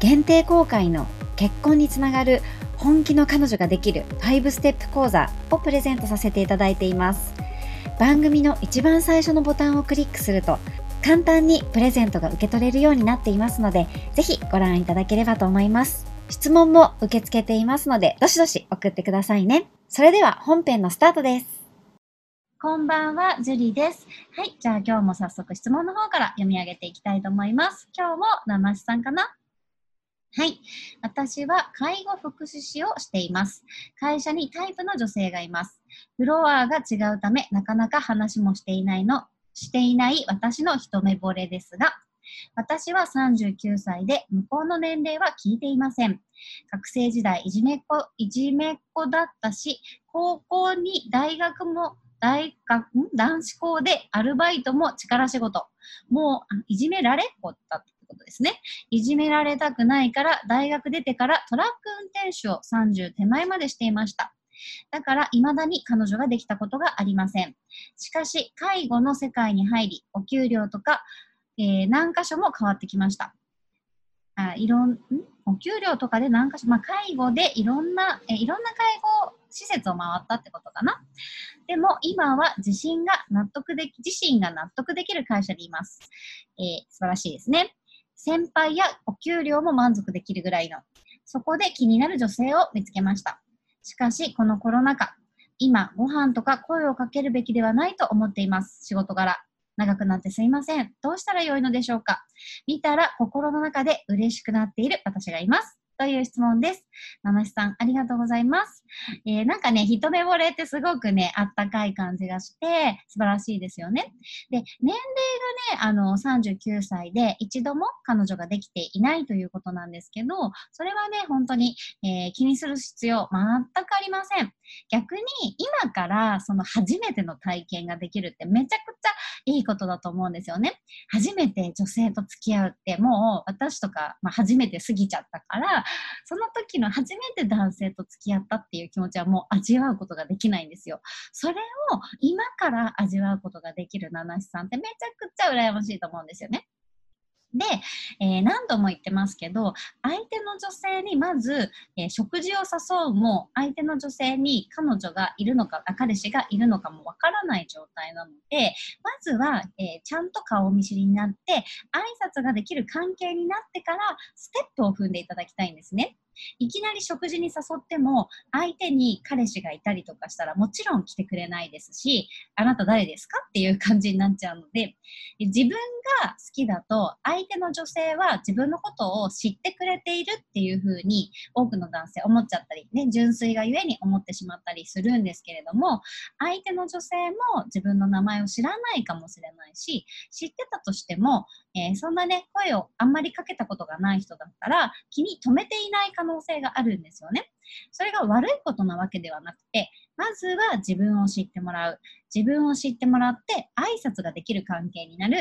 [0.00, 2.40] 限定公開の結婚につながる
[2.76, 7.34] 本気の彼女ができる5ステップ講座をプレゼントさせていただいています
[7.98, 10.58] 番組の一番最初のボタンをクリックすると
[11.04, 21.58] 簡単にプレゼントが受け取れるようになっていますのでぜひご覧いただければと思います質問も受け付けていますのでどしどし送ってくださいねそれでは本編のスタートです
[22.60, 24.04] こんばんは、ジュリーです。
[24.36, 24.56] はい。
[24.58, 27.88] じゃあ今日も早速質問の方から読み上げていきたいと思います。
[27.96, 29.37] 今日も生しさんかな？
[30.36, 30.60] はい。
[31.00, 33.64] 私は介護福祉士をしています。
[33.98, 35.80] 会社にタイプの女性がいます。
[36.16, 41.94] フロアが違うため、なかなか話もしていないの、していない私の一目惚れですが、
[42.54, 46.20] 私は39歳で、向こうの年齢は聞いていません。
[46.70, 55.66] 学生時代いじめっ子、いじめっ子だったし、高校に大学も大学、男子校でアルバイトも力仕事。
[56.10, 57.24] もう、いじめられ？
[57.24, 58.60] っ子だったことですね。
[58.90, 64.34] いじめられたくないから、大学出てからトラック運転手を30手前までしていました。
[64.90, 67.54] だから、未だに彼女ができたことがありません。
[67.96, 71.04] しかし、介護の世界に入り、お給料とか、
[71.58, 73.34] えー、何箇所も変わってきました。
[74.36, 74.98] あいろん
[75.46, 78.86] お給料とかで何箇所、まあ、介護でいろんな、えいろんな介
[79.24, 81.02] 護施設を回ったってことかな。
[81.66, 85.98] でも今は自身が納得でき、自身が納得できる会社にいます。
[86.58, 87.77] えー、素晴らしいですね。
[88.28, 90.78] 先輩やお給料も満足できるぐらいの。
[91.24, 93.40] そこで気になる女性を見つけました。
[93.82, 95.16] しかし、このコロナ禍、
[95.58, 98.84] 今、ご飯とか声をかけるべきではないと思っています。
[98.84, 99.42] 仕事柄。
[99.78, 100.92] 長くなってすいません。
[101.02, 102.22] どうしたらよいのでしょうか
[102.66, 105.77] 見たら心の中で嬉しくなっている私がいます。
[105.98, 106.84] という質問です。
[107.24, 108.84] 七しさん、ありがとうございます。
[109.26, 114.14] えー、なんかね、一目惚れってすごくね、あったかい感じがして、素晴らしいですよね。
[114.50, 114.96] で、年齢
[115.72, 120.34] がね、あの、39歳で一度も彼女ができていないということなんですけど、
[120.72, 124.52] それはね、本当に、えー、気にする必要全くありません。
[124.90, 125.22] 逆に、
[125.82, 129.10] 今からその初めての体験ができるってめちゃくちゃ
[129.46, 130.80] いいことだと思うんですよね。
[131.08, 135.84] 初めて女性と付き合うって、もう私とか、まあ、初めて過ぎちゃったから、
[136.24, 141.00] その時の初めて男性と付き合ったっていう気持ちはもう味わうことができないんですよ。
[141.32, 146.66] それを今から味わうことができる七七さんってめちゃくちゃ羨ましいと思うんですよね。
[147.54, 147.64] で、
[148.20, 149.72] えー、何度も言ってますけど、
[150.02, 166.16] 相手の女性にまず、えー、食事を誘うも、相手の女性に彼女がいるのか、彼氏がいるのかもわからない状態なので、まずは、えー、ちゃんと顔見知りになって、挨拶ができる関係になってから、ステップを踏んでいただきたいんですね。
[166.58, 173.38] いきなり食事に誘っても相手に彼氏がいたりとかしたらもちろん来てくれないですしあなた誰ですか？
[173.48, 174.94] っていう感じになっちゃうので
[175.38, 175.76] 自分が
[176.30, 186.02] 好きだと相手の女性は自分のことを知ってくれているっていうふうに多くの男性思っちゃったり、ね、純粋がゆえに思ってしまったりするんですけれども
[186.38, 197.50] 相手の女性も自分の名前を知らないかもしれないし知ってたとしてもえー、そんなね、声をあんまりかけたことがない人だったら、気に留めていない可能能性があるんですよね。
[197.90, 202.00] それが悪いことなわけではなくて、まずは自分を知ってもらう。
[202.34, 205.36] 自分を知ってもらって挨拶ができる関係になる。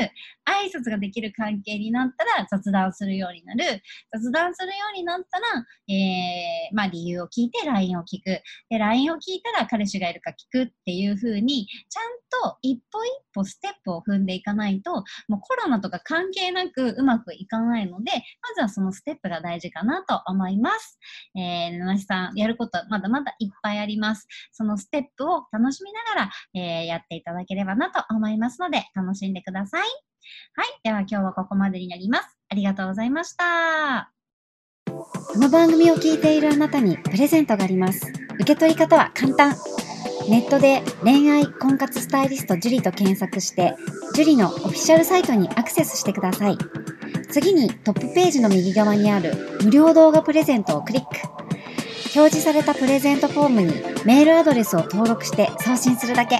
[0.46, 3.82] 挨拶ができる関係になったら雑談するようになる。
[4.14, 8.42] 雑談するようになったら、えー、まあ理由を聞いて LINE を聞く。
[8.70, 18.22] で、LINE を聞いたら彼氏がいるか聞くっていう風に、ちゃんと一歩一歩ステップを踏んでいかないと、もうコロナとか関係なくうまくいかないので、ま
[18.56, 21.00] ずはそのステップが大事かなと思います。
[21.36, 24.28] えー、七さん、やることまだまだいっぱいあります。
[24.52, 29.82] そのステップを楽しみながら、えー、やっていただければなと思いますので、楽しんでください。
[29.82, 30.68] はい。
[30.84, 32.38] では今日はここまでになります。
[32.50, 34.12] ありがとうございました。
[34.88, 38.12] この番組を聞いているあなたにプレゼントがあります。
[38.36, 39.56] 受け取り方は簡単。
[40.30, 43.76] ネットで恋愛婚活スタイリスト樹と検索して、
[44.14, 46.58] 樹里のオフィシャルサイトにアクセスしてください。
[47.30, 51.16] 次にトップページの右側にある無料動画プレゼントをクリック。
[52.16, 53.74] 表示されたプレゼントフォームに
[54.06, 56.40] メールアドレスを登録して送信するだけ。